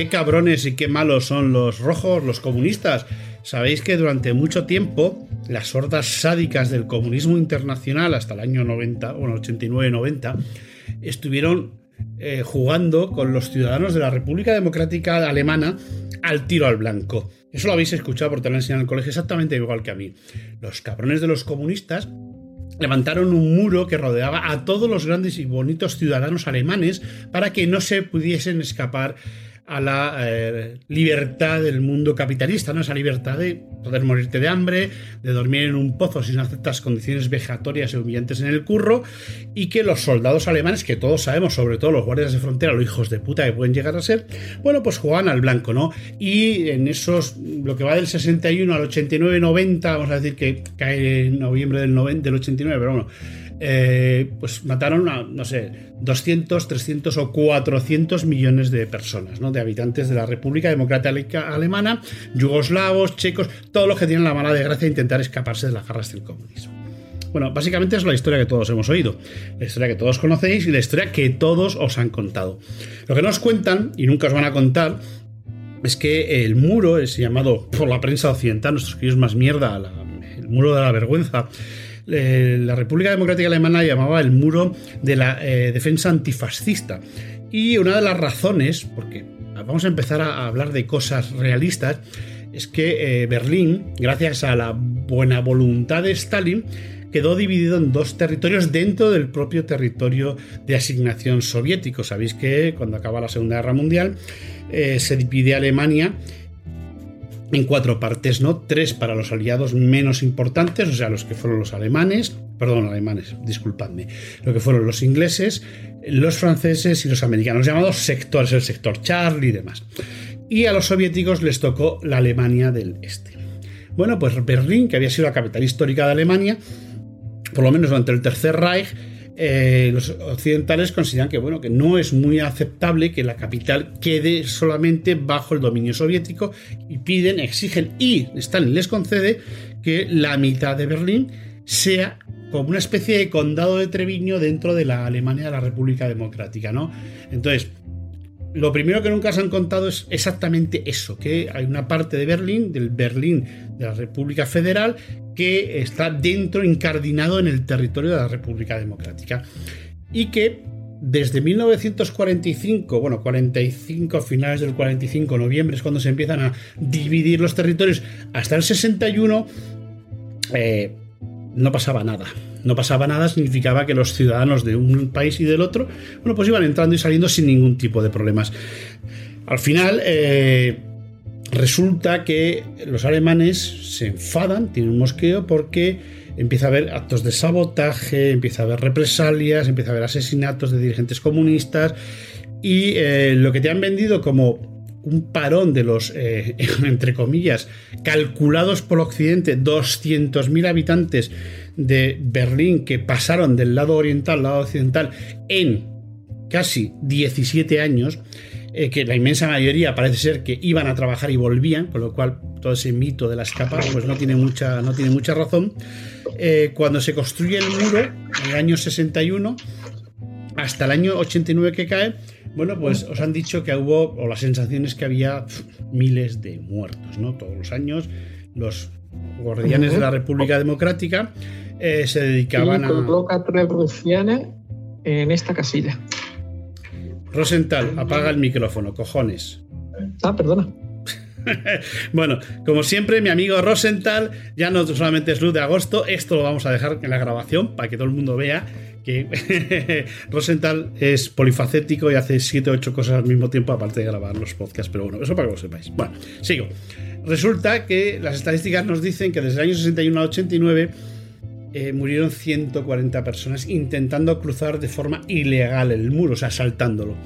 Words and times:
Qué 0.00 0.08
cabrones 0.08 0.64
y 0.64 0.76
qué 0.76 0.88
malos 0.88 1.26
son 1.26 1.52
los 1.52 1.78
rojos, 1.78 2.24
los 2.24 2.40
comunistas. 2.40 3.04
Sabéis 3.42 3.82
que 3.82 3.98
durante 3.98 4.32
mucho 4.32 4.64
tiempo 4.64 5.28
las 5.46 5.74
hordas 5.74 6.06
sádicas 6.06 6.70
del 6.70 6.86
comunismo 6.86 7.36
internacional 7.36 8.14
hasta 8.14 8.32
el 8.32 8.40
año 8.40 8.64
90, 8.64 9.12
bueno, 9.12 9.36
89-90, 9.36 10.38
estuvieron 11.02 11.72
eh, 12.18 12.40
jugando 12.42 13.10
con 13.10 13.34
los 13.34 13.50
ciudadanos 13.50 13.92
de 13.92 14.00
la 14.00 14.08
República 14.08 14.54
Democrática 14.54 15.28
Alemana 15.28 15.76
al 16.22 16.46
tiro 16.46 16.66
al 16.66 16.78
blanco. 16.78 17.30
Eso 17.52 17.66
lo 17.66 17.74
habéis 17.74 17.92
escuchado 17.92 18.30
porque 18.30 18.44
te 18.44 18.50
lo 18.50 18.56
enseñado 18.56 18.80
en 18.80 18.84
el 18.84 18.88
colegio 18.88 19.10
exactamente 19.10 19.56
igual 19.56 19.82
que 19.82 19.90
a 19.90 19.96
mí. 19.96 20.14
Los 20.62 20.80
cabrones 20.80 21.20
de 21.20 21.26
los 21.26 21.44
comunistas 21.44 22.08
levantaron 22.78 23.34
un 23.34 23.54
muro 23.54 23.86
que 23.86 23.98
rodeaba 23.98 24.50
a 24.50 24.64
todos 24.64 24.88
los 24.88 25.04
grandes 25.04 25.38
y 25.38 25.44
bonitos 25.44 25.98
ciudadanos 25.98 26.46
alemanes 26.46 27.02
para 27.30 27.52
que 27.52 27.66
no 27.66 27.82
se 27.82 28.02
pudiesen 28.02 28.62
escapar 28.62 29.16
a 29.70 29.80
la 29.80 30.16
eh, 30.18 30.78
libertad 30.88 31.62
del 31.62 31.80
mundo 31.80 32.16
capitalista, 32.16 32.72
¿no? 32.72 32.80
Esa 32.80 32.92
libertad 32.92 33.38
de 33.38 33.62
poder 33.84 34.02
morirte 34.02 34.40
de 34.40 34.48
hambre, 34.48 34.90
de 35.22 35.32
dormir 35.32 35.62
en 35.62 35.76
un 35.76 35.96
pozo 35.96 36.24
sin 36.24 36.40
aceptas 36.40 36.80
condiciones 36.80 37.30
vejatorias 37.30 37.92
y 37.92 37.96
humillantes 37.96 38.40
en 38.40 38.48
el 38.48 38.64
curro, 38.64 39.04
y 39.54 39.68
que 39.68 39.84
los 39.84 40.00
soldados 40.00 40.48
alemanes, 40.48 40.82
que 40.82 40.96
todos 40.96 41.22
sabemos, 41.22 41.54
sobre 41.54 41.78
todo 41.78 41.92
los 41.92 42.04
guardias 42.04 42.32
de 42.32 42.40
frontera, 42.40 42.72
los 42.72 42.82
hijos 42.82 43.10
de 43.10 43.20
puta 43.20 43.44
que 43.44 43.52
pueden 43.52 43.72
llegar 43.72 43.94
a 43.94 44.02
ser, 44.02 44.26
bueno, 44.64 44.82
pues 44.82 44.98
juegan 44.98 45.28
al 45.28 45.40
blanco, 45.40 45.72
¿no? 45.72 45.92
Y 46.18 46.70
en 46.70 46.88
esos, 46.88 47.36
lo 47.36 47.76
que 47.76 47.84
va 47.84 47.94
del 47.94 48.08
61 48.08 48.74
al 48.74 48.88
89-90, 48.88 49.82
vamos 49.82 50.10
a 50.10 50.18
decir 50.18 50.34
que 50.34 50.64
cae 50.76 51.26
en 51.26 51.38
noviembre 51.38 51.80
del, 51.80 51.94
90, 51.94 52.24
del 52.24 52.34
89, 52.34 52.80
pero 52.80 52.92
bueno, 52.92 53.08
eh, 53.60 54.32
pues 54.40 54.64
mataron 54.64 55.08
a, 55.08 55.22
no 55.22 55.44
sé, 55.44 55.92
200, 56.00 56.66
300 56.66 57.16
o 57.18 57.30
400 57.30 58.24
millones 58.24 58.70
de 58.70 58.86
personas, 58.86 59.40
¿no? 59.40 59.52
de 59.52 59.60
habitantes 59.60 60.08
de 60.08 60.14
la 60.14 60.24
República 60.24 60.70
Democrática 60.70 61.54
Alemana, 61.54 62.00
yugoslavos, 62.34 63.16
checos, 63.16 63.50
todos 63.70 63.86
los 63.86 63.98
que 63.98 64.06
tienen 64.06 64.24
la 64.24 64.32
mala 64.32 64.54
desgracia 64.54 64.86
de 64.86 64.92
intentar 64.92 65.20
escaparse 65.20 65.66
de 65.66 65.72
las 65.72 65.86
garras 65.86 66.10
del 66.12 66.22
comunismo. 66.22 66.72
Bueno, 67.32 67.52
básicamente 67.52 67.96
es 67.96 68.04
la 68.04 68.14
historia 68.14 68.38
que 68.38 68.46
todos 68.46 68.70
hemos 68.70 68.88
oído, 68.88 69.18
la 69.58 69.66
historia 69.66 69.88
que 69.88 69.94
todos 69.94 70.18
conocéis 70.18 70.66
y 70.66 70.72
la 70.72 70.78
historia 70.78 71.12
que 71.12 71.28
todos 71.30 71.76
os 71.76 71.98
han 71.98 72.08
contado. 72.08 72.58
Lo 73.06 73.14
que 73.14 73.22
nos 73.22 73.38
cuentan, 73.38 73.92
y 73.96 74.06
nunca 74.06 74.26
os 74.26 74.32
van 74.32 74.44
a 74.44 74.52
contar, 74.52 74.98
es 75.84 75.96
que 75.96 76.44
el 76.44 76.56
muro 76.56 76.98
es 76.98 77.16
llamado 77.16 77.70
por 77.70 77.88
la 77.88 78.00
prensa 78.00 78.30
occidental, 78.30 78.72
nuestros 78.72 78.96
queridos 78.96 79.18
más 79.18 79.34
mierda, 79.34 79.76
el 80.36 80.48
muro 80.48 80.74
de 80.74 80.80
la 80.80 80.92
vergüenza, 80.92 81.48
eh, 82.10 82.58
la 82.60 82.74
República 82.74 83.10
Democrática 83.10 83.48
Alemana 83.48 83.82
llamaba 83.82 84.20
el 84.20 84.30
muro 84.30 84.74
de 85.02 85.16
la 85.16 85.38
eh, 85.40 85.72
defensa 85.72 86.10
antifascista. 86.10 87.00
Y 87.50 87.78
una 87.78 87.96
de 87.96 88.02
las 88.02 88.18
razones, 88.18 88.84
porque 88.94 89.24
vamos 89.54 89.84
a 89.84 89.88
empezar 89.88 90.20
a 90.20 90.46
hablar 90.46 90.72
de 90.72 90.86
cosas 90.86 91.32
realistas, 91.32 92.00
es 92.52 92.66
que 92.66 93.22
eh, 93.22 93.26
Berlín, 93.26 93.94
gracias 93.98 94.44
a 94.44 94.56
la 94.56 94.72
buena 94.72 95.40
voluntad 95.40 96.02
de 96.02 96.12
Stalin, 96.12 96.64
quedó 97.12 97.34
dividido 97.34 97.76
en 97.76 97.90
dos 97.90 98.16
territorios 98.16 98.70
dentro 98.70 99.10
del 99.10 99.28
propio 99.28 99.64
territorio 99.64 100.36
de 100.66 100.76
asignación 100.76 101.42
soviético. 101.42 102.04
Sabéis 102.04 102.34
que 102.34 102.74
cuando 102.76 102.96
acaba 102.96 103.20
la 103.20 103.28
Segunda 103.28 103.56
Guerra 103.56 103.72
Mundial 103.72 104.16
se 104.70 105.16
divide 105.16 105.56
Alemania 105.56 106.14
en 107.52 107.64
cuatro 107.64 108.00
partes, 108.00 108.40
¿no? 108.40 108.58
Tres 108.58 108.94
para 108.94 109.14
los 109.14 109.32
aliados 109.32 109.74
menos 109.74 110.22
importantes, 110.22 110.88
o 110.88 110.92
sea, 110.92 111.08
los 111.08 111.24
que 111.24 111.34
fueron 111.34 111.58
los 111.58 111.72
alemanes, 111.72 112.36
perdón, 112.58 112.86
alemanes, 112.86 113.34
disculpadme, 113.44 114.08
lo 114.44 114.52
que 114.52 114.60
fueron 114.60 114.86
los 114.86 115.02
ingleses, 115.02 115.62
los 116.06 116.36
franceses 116.36 117.04
y 117.04 117.08
los 117.08 117.22
americanos, 117.22 117.66
llamados 117.66 117.96
sectores, 117.96 118.52
el 118.52 118.62
sector 118.62 119.00
Charlie 119.02 119.48
y 119.48 119.52
demás. 119.52 119.84
Y 120.48 120.66
a 120.66 120.72
los 120.72 120.86
soviéticos 120.86 121.42
les 121.42 121.60
tocó 121.60 122.00
la 122.02 122.18
Alemania 122.18 122.70
del 122.70 122.98
Este. 123.02 123.32
Bueno, 123.96 124.18
pues 124.18 124.44
Berlín, 124.44 124.88
que 124.88 124.96
había 124.96 125.10
sido 125.10 125.28
la 125.28 125.34
capital 125.34 125.62
histórica 125.62 126.06
de 126.06 126.12
Alemania, 126.12 126.58
por 127.54 127.64
lo 127.64 127.72
menos 127.72 127.90
durante 127.90 128.12
el 128.12 128.22
Tercer 128.22 128.56
Reich, 128.56 128.88
eh, 129.36 129.90
los 129.92 130.10
occidentales 130.10 130.92
consideran 130.92 131.28
que, 131.28 131.38
bueno, 131.38 131.60
que 131.60 131.70
no 131.70 131.98
es 131.98 132.12
muy 132.12 132.40
aceptable 132.40 133.12
que 133.12 133.24
la 133.24 133.36
capital 133.36 133.94
quede 134.00 134.44
solamente 134.44 135.14
bajo 135.14 135.54
el 135.54 135.60
dominio 135.60 135.94
soviético 135.94 136.52
y 136.88 136.98
piden, 136.98 137.40
exigen 137.40 137.92
y 137.98 138.28
Stalin 138.36 138.74
les 138.74 138.88
concede 138.88 139.40
que 139.82 140.06
la 140.10 140.36
mitad 140.36 140.76
de 140.76 140.86
Berlín 140.86 141.32
sea 141.64 142.18
como 142.50 142.68
una 142.68 142.78
especie 142.78 143.16
de 143.18 143.30
condado 143.30 143.78
de 143.78 143.86
Treviño 143.86 144.38
dentro 144.38 144.74
de 144.74 144.84
la 144.84 145.06
Alemania 145.06 145.44
de 145.44 145.50
la 145.52 145.60
República 145.60 146.08
Democrática, 146.08 146.72
¿no? 146.72 146.90
Entonces, 147.30 147.70
lo 148.54 148.72
primero 148.72 149.02
que 149.02 149.10
nunca 149.10 149.32
se 149.32 149.40
han 149.40 149.50
contado 149.50 149.88
es 149.88 150.06
exactamente 150.10 150.82
eso, 150.86 151.16
que 151.16 151.48
hay 151.52 151.64
una 151.64 151.88
parte 151.88 152.16
de 152.16 152.26
Berlín, 152.26 152.72
del 152.72 152.90
Berlín 152.90 153.44
de 153.78 153.84
la 153.86 153.94
República 153.94 154.46
Federal, 154.46 154.96
que 155.34 155.80
está 155.80 156.10
dentro, 156.10 156.64
incardinado 156.64 157.38
en 157.38 157.46
el 157.46 157.64
territorio 157.64 158.10
de 158.10 158.16
la 158.16 158.28
República 158.28 158.78
Democrática. 158.78 159.42
Y 160.12 160.26
que 160.26 160.64
desde 161.00 161.40
1945, 161.40 163.00
bueno, 163.00 163.22
45, 163.22 164.20
finales 164.20 164.60
del 164.60 164.74
45, 164.74 165.38
noviembre 165.38 165.76
es 165.76 165.82
cuando 165.82 166.00
se 166.00 166.10
empiezan 166.10 166.40
a 166.40 166.52
dividir 166.78 167.40
los 167.40 167.54
territorios, 167.54 168.02
hasta 168.32 168.56
el 168.56 168.62
61, 168.62 169.46
eh, 170.52 170.92
no 171.54 171.72
pasaba 171.72 172.04
nada 172.04 172.26
no 172.64 172.74
pasaba 172.74 173.06
nada 173.06 173.28
significaba 173.28 173.86
que 173.86 173.94
los 173.94 174.14
ciudadanos 174.14 174.64
de 174.64 174.76
un 174.76 175.10
país 175.10 175.40
y 175.40 175.44
del 175.44 175.60
otro, 175.60 175.88
bueno, 176.22 176.34
pues 176.34 176.48
iban 176.48 176.62
entrando 176.64 176.94
y 176.94 176.98
saliendo 176.98 177.28
sin 177.28 177.46
ningún 177.46 177.78
tipo 177.78 178.02
de 178.02 178.10
problemas. 178.10 178.52
Al 179.46 179.58
final, 179.58 180.00
eh, 180.04 180.78
resulta 181.50 182.24
que 182.24 182.64
los 182.86 183.04
alemanes 183.04 183.58
se 183.96 184.08
enfadan, 184.08 184.72
tienen 184.72 184.92
un 184.92 184.98
mosqueo 184.98 185.46
porque 185.46 185.98
empieza 186.36 186.66
a 186.66 186.68
haber 186.68 186.90
actos 186.90 187.24
de 187.24 187.32
sabotaje, 187.32 188.30
empieza 188.30 188.62
a 188.62 188.66
haber 188.66 188.80
represalias, 188.80 189.68
empieza 189.68 189.90
a 189.90 189.92
haber 189.92 190.04
asesinatos 190.04 190.70
de 190.70 190.78
dirigentes 190.78 191.20
comunistas 191.20 191.94
y 192.62 192.92
eh, 192.96 193.34
lo 193.36 193.52
que 193.52 193.60
te 193.60 193.70
han 193.70 193.80
vendido 193.80 194.20
como 194.20 194.79
un 195.02 195.32
parón 195.32 195.72
de 195.72 195.84
los, 195.84 196.12
eh, 196.14 196.56
entre 196.84 197.14
comillas, 197.14 197.68
calculados 198.04 198.82
por 198.82 199.00
Occidente, 199.00 199.58
200.000 199.58 200.66
habitantes 200.66 201.30
de 201.76 202.18
Berlín 202.20 202.84
que 202.84 202.98
pasaron 202.98 203.56
del 203.56 203.74
lado 203.74 203.96
oriental 203.96 204.38
al 204.38 204.42
lado 204.42 204.60
occidental 204.60 205.10
en 205.48 205.88
casi 206.50 206.92
17 207.02 207.80
años, 207.80 208.18
eh, 208.72 208.90
que 208.90 209.04
la 209.04 209.16
inmensa 209.16 209.48
mayoría 209.48 209.94
parece 209.94 210.16
ser 210.16 210.42
que 210.42 210.58
iban 210.60 210.86
a 210.86 210.94
trabajar 210.94 211.30
y 211.30 211.36
volvían, 211.36 211.86
por 211.88 212.00
lo 212.00 212.12
cual 212.12 212.40
todo 212.60 212.74
ese 212.74 212.92
mito 212.92 213.28
de 213.28 213.36
la 213.36 213.42
escapada 213.42 213.82
pues 213.92 214.04
no 214.04 214.16
tiene 214.16 214.36
mucha, 214.36 214.82
no 214.82 214.92
tiene 214.92 215.10
mucha 215.10 215.34
razón. 215.34 215.72
Eh, 216.38 216.72
cuando 216.74 217.00
se 217.00 217.14
construye 217.14 217.58
el 217.58 217.68
muro, 217.68 217.98
en 217.98 218.50
el 218.50 218.54
año 218.54 218.76
61, 218.76 219.56
hasta 220.62 220.84
el 220.84 220.90
año 220.90 221.16
89 221.16 221.72
que 221.72 221.86
cae, 221.86 222.14
bueno, 222.54 222.78
pues 222.78 223.04
os 223.04 223.20
han 223.20 223.32
dicho 223.32 223.62
que 223.62 223.74
hubo, 223.74 224.14
o 224.14 224.26
la 224.26 224.36
sensación 224.36 224.84
es 224.84 224.94
que 224.94 225.04
había 225.04 225.46
miles 225.92 226.40
de 226.40 226.58
muertos, 226.58 227.18
¿no? 227.18 227.34
Todos 227.34 227.56
los 227.56 227.72
años, 227.72 228.08
los 228.54 228.90
guardianes 229.42 229.92
de 229.92 230.00
la 230.00 230.10
República 230.10 230.58
Democrática 230.58 231.32
eh, 231.78 232.06
se 232.06 232.20
dedicaban 232.20 232.84
y 232.84 232.86
coloca 232.86 233.42
tres 233.44 233.68
rufianes 233.68 234.48
en 235.04 235.30
esta 235.30 235.54
casilla. 235.54 235.98
Rosenthal, 237.32 237.98
apaga 237.98 238.30
el 238.30 238.38
micrófono, 238.38 238.92
cojones. 238.92 239.62
Ah, 240.22 240.34
perdona. 240.34 240.68
bueno, 242.12 242.38
como 242.66 242.82
siempre, 242.82 243.20
mi 243.20 243.28
amigo 243.28 243.60
Rosenthal 243.62 244.30
ya 244.56 244.70
no 244.70 244.86
solamente 244.86 245.32
es 245.32 245.40
luz 245.40 245.54
de 245.54 245.60
agosto, 245.60 246.06
esto 246.06 246.36
lo 246.36 246.42
vamos 246.42 246.66
a 246.66 246.72
dejar 246.72 246.98
en 247.02 247.10
la 247.10 247.18
grabación 247.18 247.76
para 247.76 247.88
que 247.88 247.96
todo 247.96 248.06
el 248.06 248.14
mundo 248.14 248.36
vea 248.36 248.66
que 249.04 250.06
Rosenthal 250.30 250.92
es 251.00 251.28
polifacético 251.28 252.10
y 252.10 252.14
hace 252.14 252.40
7 252.40 252.70
o 252.70 252.72
8 252.74 252.92
cosas 252.92 253.14
al 253.14 253.24
mismo 253.24 253.50
tiempo, 253.50 253.72
aparte 253.72 254.00
de 254.00 254.06
grabar 254.06 254.36
los 254.36 254.54
podcasts. 254.54 254.90
Pero 254.90 255.04
bueno, 255.04 255.22
eso 255.22 255.34
para 255.34 255.48
que 255.48 255.54
lo 255.54 255.60
sepáis. 255.60 255.90
Bueno, 255.90 256.12
sigo. 256.42 256.68
Resulta 257.24 257.86
que 257.86 258.18
las 258.20 258.36
estadísticas 258.36 258.84
nos 258.86 259.02
dicen 259.02 259.32
que 259.32 259.40
desde 259.40 259.60
el 259.60 259.68
año 259.68 259.74
61 259.76 260.20
al 260.20 260.28
89 260.28 260.90
eh, 261.72 261.92
murieron 261.92 262.30
140 262.30 263.22
personas 263.22 263.68
intentando 263.68 264.40
cruzar 264.40 264.80
de 264.80 264.88
forma 264.88 265.22
ilegal 265.28 265.92
el 265.92 266.10
muro, 266.10 266.32
o 266.32 266.36
sea, 266.36 266.50
saltándolo. 266.50 267.16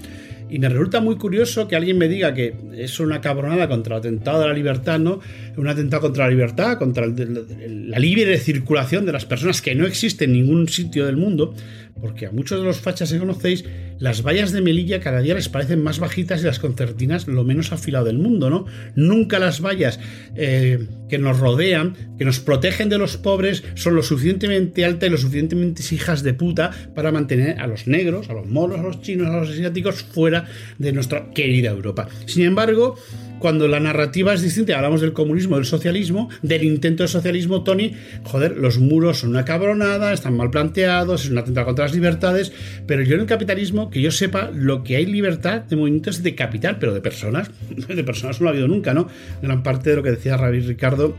Y 0.50 0.58
me 0.58 0.68
resulta 0.68 1.00
muy 1.00 1.16
curioso 1.16 1.66
que 1.66 1.74
alguien 1.74 1.98
me 1.98 2.06
diga 2.06 2.34
que 2.34 2.54
es 2.76 3.00
una 3.00 3.20
cabronada 3.20 3.68
contra 3.68 3.96
el 3.96 4.00
atentado 4.00 4.42
de 4.42 4.48
la 4.48 4.54
libertad, 4.54 4.98
¿no? 4.98 5.20
Un 5.56 5.68
atentado 5.68 6.02
contra 6.02 6.24
la 6.24 6.30
libertad, 6.30 6.78
contra 6.78 7.06
la 7.06 7.98
libre 7.98 8.38
circulación 8.38 9.06
de 9.06 9.12
las 9.12 9.24
personas 9.24 9.62
que 9.62 9.74
no 9.74 9.86
existe 9.86 10.26
en 10.26 10.32
ningún 10.32 10.68
sitio 10.68 11.06
del 11.06 11.16
mundo, 11.16 11.54
porque 12.00 12.26
a 12.26 12.30
muchos 12.30 12.60
de 12.60 12.66
los 12.66 12.80
fachas 12.80 13.12
que 13.12 13.18
conocéis, 13.18 13.64
las 14.04 14.22
vallas 14.22 14.52
de 14.52 14.60
Melilla 14.60 15.00
cada 15.00 15.22
día 15.22 15.32
les 15.34 15.48
parecen 15.48 15.82
más 15.82 15.98
bajitas 15.98 16.42
y 16.42 16.44
las 16.44 16.58
concertinas 16.58 17.26
lo 17.26 17.42
menos 17.42 17.72
afilado 17.72 18.04
del 18.04 18.18
mundo, 18.18 18.50
¿no? 18.50 18.66
Nunca 18.96 19.38
las 19.38 19.62
vallas 19.62 19.98
eh, 20.36 20.88
que 21.08 21.16
nos 21.16 21.40
rodean, 21.40 21.96
que 22.18 22.26
nos 22.26 22.38
protegen 22.38 22.90
de 22.90 22.98
los 22.98 23.16
pobres, 23.16 23.64
son 23.76 23.94
lo 23.94 24.02
suficientemente 24.02 24.84
altas 24.84 25.08
y 25.08 25.10
lo 25.10 25.16
suficientemente 25.16 25.82
hijas 25.90 26.22
de 26.22 26.34
puta 26.34 26.70
para 26.94 27.12
mantener 27.12 27.58
a 27.58 27.66
los 27.66 27.86
negros, 27.86 28.28
a 28.28 28.34
los 28.34 28.46
moros, 28.46 28.78
a 28.78 28.82
los 28.82 29.00
chinos, 29.00 29.28
a 29.28 29.38
los 29.38 29.48
asiáticos 29.48 30.02
fuera 30.02 30.44
de 30.76 30.92
nuestra 30.92 31.30
querida 31.30 31.70
Europa. 31.70 32.06
Sin 32.26 32.44
embargo, 32.44 32.98
cuando 33.38 33.68
la 33.68 33.80
narrativa 33.80 34.34
es 34.34 34.42
distinta, 34.42 34.76
hablamos 34.76 35.00
del 35.00 35.12
comunismo, 35.12 35.56
del 35.56 35.64
socialismo, 35.64 36.28
del 36.42 36.64
intento 36.64 37.02
de 37.02 37.08
socialismo, 37.08 37.62
Tony, 37.62 37.92
joder, 38.22 38.56
los 38.56 38.78
muros 38.78 39.20
son 39.20 39.30
una 39.30 39.44
cabronada, 39.44 40.12
están 40.12 40.36
mal 40.36 40.50
planteados, 40.50 41.24
es 41.24 41.30
un 41.30 41.38
atentado 41.38 41.66
contra 41.66 41.84
las 41.84 41.94
libertades, 41.94 42.52
pero 42.86 43.02
yo 43.02 43.14
en 43.14 43.22
el 43.22 43.26
capitalismo, 43.26 43.90
que 43.90 44.00
yo 44.00 44.10
sepa, 44.10 44.50
lo 44.52 44.82
que 44.82 44.96
hay 44.96 45.06
libertad 45.06 45.62
de 45.62 45.76
movimientos 45.76 46.22
de 46.22 46.34
capital, 46.34 46.78
pero 46.78 46.94
de 46.94 47.00
personas, 47.00 47.50
de 47.88 48.04
personas 48.04 48.40
no 48.40 48.48
ha 48.48 48.50
habido 48.50 48.68
nunca, 48.68 48.94
¿no? 48.94 49.08
Gran 49.42 49.62
parte 49.62 49.90
de 49.90 49.96
lo 49.96 50.02
que 50.02 50.10
decía 50.10 50.36
Ravi 50.36 50.60
Ricardo 50.60 51.16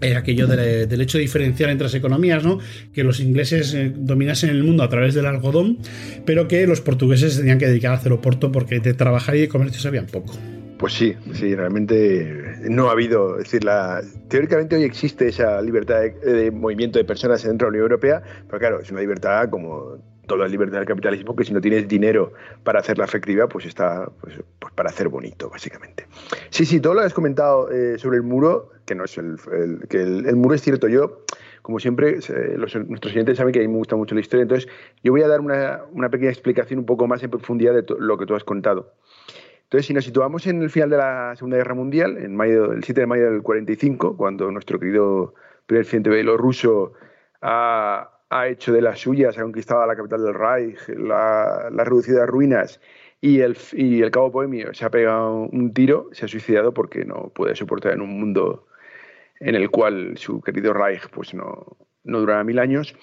era 0.00 0.20
aquello 0.20 0.46
del 0.46 1.00
hecho 1.00 1.18
de 1.18 1.22
diferenciar 1.22 1.70
entre 1.70 1.84
las 1.84 1.94
economías, 1.94 2.42
¿no? 2.42 2.58
Que 2.92 3.04
los 3.04 3.20
ingleses 3.20 3.74
eh, 3.74 3.92
dominasen 3.94 4.50
el 4.50 4.64
mundo 4.64 4.82
a 4.82 4.88
través 4.88 5.14
del 5.14 5.26
algodón, 5.26 5.78
pero 6.24 6.48
que 6.48 6.66
los 6.66 6.80
portugueses 6.80 7.36
tenían 7.36 7.58
que 7.58 7.66
dedicar 7.66 7.92
a 7.92 7.96
hacer 7.96 8.12
porque 8.20 8.80
de 8.80 8.94
trabajar 8.94 9.36
y 9.36 9.40
de 9.40 9.48
comercio 9.48 9.80
sabían 9.80 10.06
poco. 10.06 10.32
Pues 10.80 10.94
sí, 10.94 11.14
sí, 11.34 11.54
realmente 11.54 12.56
no 12.70 12.88
ha 12.88 12.92
habido, 12.92 13.36
decir, 13.36 13.64
la, 13.64 14.00
teóricamente 14.28 14.76
hoy 14.76 14.84
existe 14.84 15.28
esa 15.28 15.60
libertad 15.60 16.00
de, 16.00 16.50
movimiento 16.50 16.98
de 16.98 17.04
personas 17.04 17.42
dentro 17.42 17.66
de 17.66 17.72
la 17.72 17.84
Unión 17.84 17.92
Europea, 17.92 18.22
pero 18.46 18.58
claro, 18.58 18.80
es 18.80 18.90
una 18.90 19.00
libertad 19.00 19.50
como 19.50 19.98
toda 20.26 20.44
la 20.44 20.48
libertad 20.48 20.78
del 20.78 20.86
capitalismo, 20.86 21.36
que 21.36 21.44
si 21.44 21.52
no 21.52 21.60
tienes 21.60 21.86
dinero 21.86 22.32
para 22.64 22.80
hacerla 22.80 23.04
efectiva, 23.04 23.46
pues 23.46 23.66
está 23.66 24.10
pues, 24.22 24.40
pues 24.58 24.72
para 24.72 24.88
hacer 24.88 25.10
bonito, 25.10 25.50
básicamente. 25.50 26.06
Sí, 26.48 26.64
sí, 26.64 26.80
todo 26.80 26.94
lo 26.94 27.00
que 27.00 27.06
has 27.08 27.14
comentado 27.14 27.70
eh, 27.70 27.98
sobre 27.98 28.16
el 28.16 28.22
muro, 28.22 28.70
que 28.86 28.94
no 28.94 29.04
es 29.04 29.18
el, 29.18 29.36
que 29.86 30.00
el, 30.00 30.34
muro 30.36 30.54
es 30.54 30.62
cierto, 30.62 30.88
yo 30.88 31.26
como 31.60 31.78
siempre, 31.78 32.20
nuestros 32.56 33.12
oyentes 33.12 33.36
saben 33.36 33.52
que 33.52 33.58
a 33.58 33.62
mí 33.62 33.68
me 33.68 33.76
gusta 33.76 33.96
mucho 33.96 34.14
la 34.14 34.22
historia, 34.22 34.44
entonces 34.44 34.66
yo 35.04 35.12
voy 35.12 35.20
a 35.22 35.28
dar 35.28 35.40
una, 35.40 35.82
una 35.92 36.08
pequeña 36.08 36.30
explicación 36.30 36.78
un 36.78 36.86
poco 36.86 37.06
más 37.06 37.22
en 37.22 37.28
profundidad 37.28 37.74
de 37.74 37.84
lo 37.98 38.16
que 38.16 38.24
tú 38.24 38.34
has 38.34 38.44
contado. 38.44 38.94
Entonces, 39.70 39.86
si 39.86 39.94
nos 39.94 40.04
situamos 40.04 40.48
en 40.48 40.62
el 40.62 40.68
final 40.68 40.90
de 40.90 40.96
la 40.96 41.36
Segunda 41.36 41.56
Guerra 41.56 41.74
Mundial, 41.74 42.18
en 42.18 42.34
mayo, 42.34 42.72
el 42.72 42.82
7 42.82 43.02
de 43.02 43.06
mayo 43.06 43.30
del 43.30 43.40
45, 43.40 44.16
cuando 44.16 44.50
nuestro 44.50 44.80
querido 44.80 45.34
primer 45.66 45.84
presidente 45.84 46.10
bielorruso 46.10 46.94
ha, 47.40 48.10
ha 48.30 48.48
hecho 48.48 48.72
de 48.72 48.82
las 48.82 48.98
suyas, 48.98 49.38
ha 49.38 49.42
conquistado 49.42 49.86
la 49.86 49.94
capital 49.94 50.24
del 50.24 50.34
Reich, 50.34 50.88
la, 50.88 51.68
la 51.70 51.84
reducido 51.84 52.20
a 52.20 52.26
ruinas 52.26 52.80
y 53.20 53.42
el, 53.42 53.56
y 53.74 54.02
el 54.02 54.10
cabo 54.10 54.32
Bohemio 54.32 54.74
se 54.74 54.84
ha 54.84 54.90
pegado 54.90 55.48
un 55.52 55.72
tiro, 55.72 56.08
se 56.10 56.24
ha 56.24 56.28
suicidado 56.28 56.74
porque 56.74 57.04
no 57.04 57.30
puede 57.32 57.54
soportar 57.54 57.92
en 57.92 58.00
un 58.00 58.18
mundo 58.18 58.66
en 59.38 59.54
el 59.54 59.70
cual 59.70 60.18
su 60.18 60.40
querido 60.40 60.72
Reich 60.72 61.08
pues 61.10 61.32
no, 61.32 61.76
no 62.02 62.18
durará 62.18 62.42
mil 62.42 62.58
años. 62.58 62.96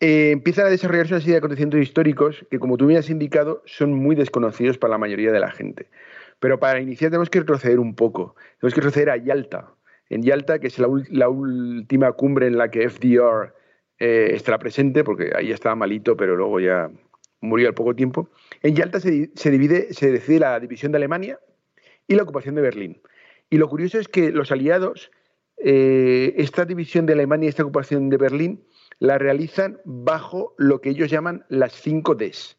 Eh, 0.00 0.30
empiezan 0.30 0.66
a 0.66 0.70
desarrollarse 0.70 1.12
una 1.12 1.20
serie 1.20 1.34
de 1.34 1.38
acontecimientos 1.38 1.80
históricos 1.80 2.46
que, 2.50 2.58
como 2.58 2.78
tú 2.78 2.86
me 2.86 2.96
has 2.96 3.10
indicado, 3.10 3.62
son 3.66 3.92
muy 3.92 4.16
desconocidos 4.16 4.78
para 4.78 4.92
la 4.92 4.98
mayoría 4.98 5.30
de 5.30 5.40
la 5.40 5.50
gente. 5.50 5.88
Pero 6.38 6.58
para 6.58 6.80
iniciar 6.80 7.10
tenemos 7.10 7.28
que 7.28 7.40
retroceder 7.40 7.78
un 7.78 7.94
poco. 7.94 8.34
Tenemos 8.58 8.74
que 8.74 8.80
retroceder 8.80 9.10
a 9.10 9.18
Yalta. 9.18 9.74
En 10.08 10.22
Yalta, 10.22 10.58
que 10.58 10.68
es 10.68 10.78
la, 10.78 11.28
última 11.28 12.12
cumbre 12.12 12.46
en 12.46 12.56
la 12.56 12.70
que 12.70 12.88
FDR 12.88 13.54
eh, 13.98 14.30
estará 14.32 14.58
presente, 14.58 15.04
porque 15.04 15.32
ahí 15.36 15.52
estaba 15.52 15.76
malito, 15.76 16.16
pero 16.16 16.34
luego 16.34 16.60
ya 16.60 16.90
murió 17.42 17.68
al 17.68 17.74
poco 17.74 17.94
tiempo. 17.94 18.30
En 18.62 18.74
Yalta 18.74 19.00
se, 19.00 19.10
divide, 19.10 19.92
se 19.92 20.10
decide 20.10 20.40
la 20.40 20.58
división 20.58 20.92
de 20.92 20.96
Alemania 20.96 21.38
y 22.08 22.14
la 22.14 22.22
ocupación 22.22 22.54
de 22.54 22.62
Berlín. 22.62 23.02
Y 23.50 23.58
lo 23.58 23.68
curioso 23.68 23.98
es 23.98 24.08
que 24.08 24.30
los 24.30 24.50
aliados, 24.50 25.10
eh, 25.58 26.34
esta 26.38 26.64
división 26.64 27.04
de 27.04 27.12
Alemania 27.12 27.46
y 27.46 27.50
esta 27.50 27.62
ocupación 27.62 28.08
de 28.08 28.16
Berlín, 28.16 28.64
la 29.00 29.18
realizan 29.18 29.80
bajo 29.84 30.54
lo 30.58 30.80
que 30.80 30.90
ellos 30.90 31.10
llaman 31.10 31.44
las 31.48 31.72
5 31.72 32.14
Ds. 32.14 32.58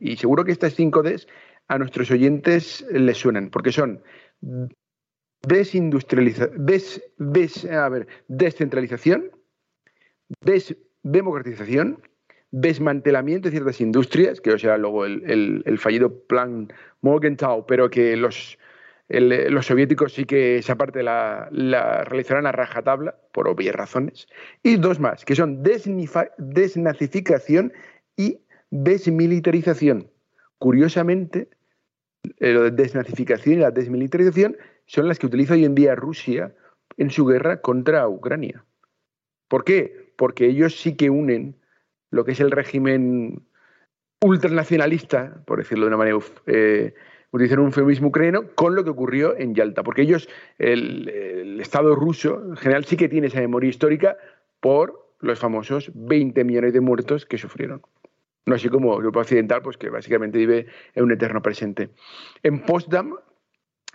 Y 0.00 0.16
seguro 0.16 0.44
que 0.44 0.52
estas 0.52 0.74
5 0.74 1.02
Ds 1.02 1.26
a 1.66 1.78
nuestros 1.78 2.10
oyentes 2.10 2.86
les 2.90 3.18
suenan, 3.18 3.50
porque 3.50 3.72
son 3.72 4.02
desindustrialización, 5.42 6.52
des, 7.18 7.64
a 7.64 7.88
ver, 7.88 8.06
descentralización, 8.28 9.32
democratización, 11.02 12.02
desmantelamiento 12.50 13.48
de 13.48 13.52
ciertas 13.52 13.80
industrias, 13.80 14.40
que 14.40 14.58
será 14.58 14.78
luego 14.78 15.04
el, 15.04 15.62
el 15.64 15.78
fallido 15.78 16.26
plan 16.26 16.72
Morgenthau, 17.00 17.66
pero 17.66 17.90
que 17.90 18.16
los, 18.16 18.58
los 19.08 19.66
soviéticos 19.66 20.12
sí 20.12 20.24
que 20.24 20.58
esa 20.58 20.76
parte 20.76 21.02
la, 21.02 21.48
realizarán 22.04 22.46
a 22.46 22.52
rajatabla, 22.52 23.16
por 23.36 23.48
obvias 23.48 23.74
razones. 23.74 24.28
Y 24.62 24.76
dos 24.76 24.98
más, 24.98 25.26
que 25.26 25.36
son 25.36 25.62
desnazificación 25.62 27.70
y 28.16 28.40
desmilitarización. 28.70 30.10
Curiosamente, 30.56 31.50
eh, 32.40 32.54
de 32.54 32.70
desnazificación 32.70 33.56
y 33.56 33.58
la 33.58 33.70
desmilitarización 33.70 34.56
son 34.86 35.06
las 35.06 35.18
que 35.18 35.26
utiliza 35.26 35.52
hoy 35.52 35.66
en 35.66 35.74
día 35.74 35.94
Rusia 35.94 36.54
en 36.96 37.10
su 37.10 37.26
guerra 37.26 37.60
contra 37.60 38.08
Ucrania. 38.08 38.64
¿Por 39.48 39.64
qué? 39.64 40.14
Porque 40.16 40.46
ellos 40.46 40.80
sí 40.80 40.96
que 40.96 41.10
unen 41.10 41.56
lo 42.10 42.24
que 42.24 42.32
es 42.32 42.40
el 42.40 42.50
régimen 42.50 43.42
ultranacionalista, 44.22 45.42
por 45.44 45.58
decirlo 45.58 45.84
de 45.84 45.88
una 45.88 45.98
manera 45.98 46.18
eh, 46.46 46.94
utilizar 47.36 47.60
un 47.60 47.66
eufemismo 47.66 48.08
ucraniano, 48.08 48.48
con 48.54 48.74
lo 48.74 48.84
que 48.84 48.90
ocurrió 48.90 49.36
en 49.36 49.54
Yalta. 49.54 49.82
Porque 49.82 50.02
ellos, 50.02 50.28
el, 50.58 51.58
Estado 51.60 51.94
ruso 51.94 52.42
en 52.50 52.56
general 52.56 52.84
sí 52.84 52.96
que 52.96 53.08
tiene 53.08 53.28
esa 53.28 53.40
memoria 53.40 53.70
histórica 53.70 54.16
por 54.60 55.14
los 55.20 55.38
famosos 55.38 55.90
20 55.94 56.44
millones 56.44 56.72
de 56.72 56.80
muertos 56.80 57.26
que 57.26 57.38
sufrieron. 57.38 57.82
No 58.44 58.54
así 58.54 58.68
como 58.68 58.94
Europa 58.94 59.20
Occidental, 59.20 59.62
pues 59.62 59.76
que 59.76 59.90
básicamente 59.90 60.38
vive 60.38 60.66
en 60.94 61.04
un 61.04 61.12
eterno 61.12 61.42
presente. 61.42 61.90
En 62.42 62.60
Potsdam, 62.60 63.14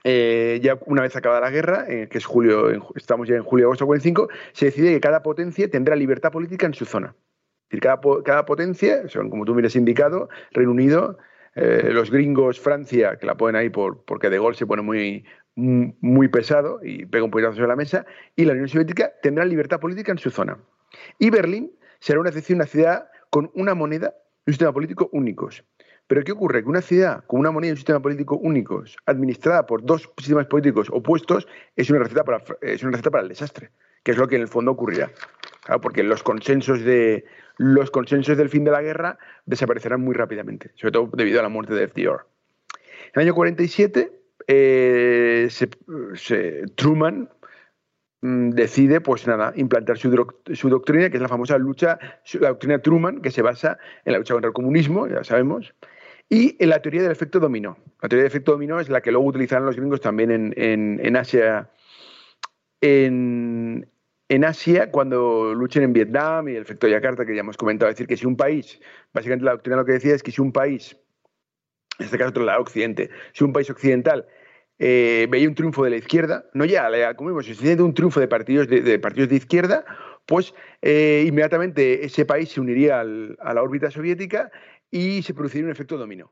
eh, 0.04 0.60
ya 0.62 0.78
una 0.88 1.04
vez 1.04 1.16
acabada 1.16 1.42
la 1.42 1.52
guerra, 1.52 1.86
eh, 1.88 2.10
que 2.10 2.18
es 2.18 2.26
julio, 2.26 2.70
estamos 2.96 3.28
ya 3.28 3.36
en 3.36 3.44
julio 3.44 3.68
agosto 3.68 3.86
45, 3.86 4.28
se 4.52 4.66
decide 4.66 4.92
que 4.92 5.00
cada 5.00 5.24
potencia 5.24 5.70
tendrá 5.70 5.96
libertad 5.96 6.32
política 6.32 6.66
en 6.66 6.74
su 6.74 6.86
zona. 6.86 7.16
Cada, 7.80 8.46
potencia, 8.46 9.08
son 9.08 9.30
como 9.30 9.46
tú 9.46 9.56
me 9.56 9.66
has 9.66 9.76
indicado, 9.78 10.28
Reino 10.52 10.72
Unido, 10.72 11.18
eh, 11.56 11.90
los 11.92 12.12
gringos, 12.12 12.60
Francia, 12.60 13.18
que 13.18 13.26
la 13.26 13.36
ponen 13.36 13.56
ahí 13.56 13.70
por, 13.70 14.04
porque 14.06 14.30
De 14.30 14.38
Gaulle 14.38 14.58
se 14.58 14.66
pone 14.66 14.82
muy, 14.82 15.26
muy 15.56 16.28
pesado 16.30 16.80
y 16.84 17.06
pega 17.06 17.26
un 17.26 17.32
puñetazo 17.32 17.56
sobre 17.56 17.68
la 17.68 17.76
mesa, 17.76 18.06
y 18.36 18.46
la 18.46 18.54
Unión 18.54 18.70
Soviética 18.70 19.12
tendrá 19.22 19.46
libertad 19.46 19.80
política 19.80 20.12
en 20.12 20.18
su 20.18 20.30
zona. 20.30 20.58
Y 21.20 21.30
Berlín 21.30 21.72
será 22.00 22.20
una 22.20 22.32
ciudad 22.66 23.10
con 23.30 23.52
una 23.54 23.74
moneda 23.74 24.16
y 24.46 24.52
un 24.52 24.54
sistema 24.54 24.74
político 24.74 25.10
únicos. 25.14 25.64
Pero 26.08 26.24
¿qué 26.24 26.32
ocurre? 26.34 26.64
Que 26.64 26.70
una 26.70 26.82
ciudad 26.82 27.24
con 27.26 27.40
una 27.40 27.52
moneda 27.52 27.70
y 27.70 27.72
un 27.72 27.78
sistema 27.78 28.02
político 28.02 28.36
únicos, 28.38 28.98
administrada 29.06 29.66
por 29.66 29.84
dos 29.86 30.10
sistemas 30.18 30.48
políticos 30.48 30.90
opuestos, 30.92 31.48
es 31.76 31.90
una 31.90 32.00
receta 32.00 32.24
para, 32.24 32.44
es 32.62 32.84
una 32.84 32.92
receta 32.92 33.12
para 33.12 33.24
el 33.24 33.30
desastre, 33.30 33.70
que 34.04 34.12
es 34.12 34.18
lo 34.18 34.28
que 34.28 34.36
en 34.36 34.42
el 34.42 34.48
fondo 34.48 34.72
ocurrirá. 34.72 35.12
porque 35.82 36.04
los 36.04 36.24
consensos 36.24 36.82
de, 36.82 37.24
los 37.62 37.92
consensos 37.92 38.38
del 38.38 38.50
fin 38.50 38.64
de 38.64 38.72
la 38.72 38.82
guerra 38.82 39.20
desaparecerán 39.46 40.02
muy 40.02 40.16
rápidamente, 40.16 40.72
sobre 40.74 40.94
todo 40.94 41.12
debido 41.14 41.40
a 41.40 41.44
la 41.44 41.50
muerte 41.50 41.76
de 41.76 41.88
FDR. 41.88 42.26
En 43.14 43.22
el 43.22 43.22
año 43.22 43.36
47, 43.36 44.12
eh, 44.48 45.48
Truman 46.74 47.30
mm, 48.22 48.50
decide, 48.50 49.00
pues 49.00 49.28
nada, 49.28 49.54
implantar 49.56 50.00
su, 50.00 50.10
doctrina, 50.10 51.12
que 51.12 51.18
es 51.18 51.22
la 51.22 51.28
famosa 51.28 51.60
lucha, 51.60 52.00
la 52.40 52.50
doctrina 52.50 52.82
Truman, 52.82 53.22
que 53.22 53.30
se 53.30 53.44
basa 53.44 53.78
en 54.06 54.14
la 54.14 54.18
lucha 54.18 54.34
contra 54.34 54.48
el 54.48 54.54
comunismo, 54.56 55.08
ya 55.08 55.24
sabemos, 55.24 55.76
y 56.30 56.56
en 56.58 56.70
la 56.70 56.82
teoría 56.82 57.04
del 57.04 57.12
efecto 57.12 57.40
dominó. 57.40 57.78
La 58.02 58.10
teoría 58.10 58.24
del 58.24 58.32
efecto 58.32 58.54
dominó 58.54 58.80
es 58.80 58.90
la 58.90 59.02
que 59.02 59.12
luego 59.12 59.28
utilizarán 59.28 59.68
los 59.68 59.76
gringos 59.76 60.02
también 60.02 60.52
en, 60.56 61.16
Asia. 61.16 61.70
En, 62.80 63.88
en 64.32 64.46
Asia, 64.46 64.90
cuando 64.92 65.54
luchen 65.54 65.84
en 65.84 65.92
Vietnam 65.92 66.48
y 66.48 66.56
el 66.56 66.62
efecto 66.62 66.88
Yakarta, 66.88 67.26
que 67.26 67.36
ya 67.36 67.42
hemos 67.42 67.58
comentado, 67.58 67.90
es 67.90 67.98
decir, 67.98 68.08
que 68.08 68.16
si 68.16 68.26
un 68.26 68.38
país, 68.38 68.80
básicamente 69.14 69.44
la 69.44 69.52
doctrina 69.52 69.76
lo 69.76 69.84
que 69.84 69.92
decía 69.92 70.16
es 70.16 70.24
que 70.24 70.32
si 70.32 70.40
un 70.40 70.54
país, 70.54 70.96
en 72.00 72.06
este 72.06 72.18
caso 72.18 72.30
otro 72.30 72.46
lado 72.46 72.62
occidente, 72.62 73.10
si 73.34 73.44
un 73.44 73.52
país 73.52 73.70
occidental 73.70 74.26
eh, 74.80 75.28
veía 75.30 75.50
un 75.50 75.56
triunfo 75.56 75.84
de 75.84 75.90
la 75.90 75.98
izquierda, 75.98 76.46
no 76.54 76.64
ya, 76.64 77.14
como 77.16 77.32
vimos, 77.32 77.46
si 77.46 77.74
un 77.74 77.94
triunfo 77.94 78.22
de 78.22 78.30
partidos 78.30 78.70
de, 78.70 79.00
partidos 79.00 79.28
de 79.28 79.36
izquierda, 79.36 79.84
pues 80.26 80.54
eh, 80.82 81.26
inmediatamente 81.28 82.06
ese 82.06 82.26
país 82.26 82.52
se 82.52 82.62
uniría 82.62 83.02
a 83.02 83.54
la 83.54 83.62
órbita 83.62 83.92
soviética 83.92 84.50
y 84.90 85.24
se 85.24 85.34
produciría 85.34 85.66
un 85.66 85.72
efecto 85.72 85.98
dominó. 85.98 86.32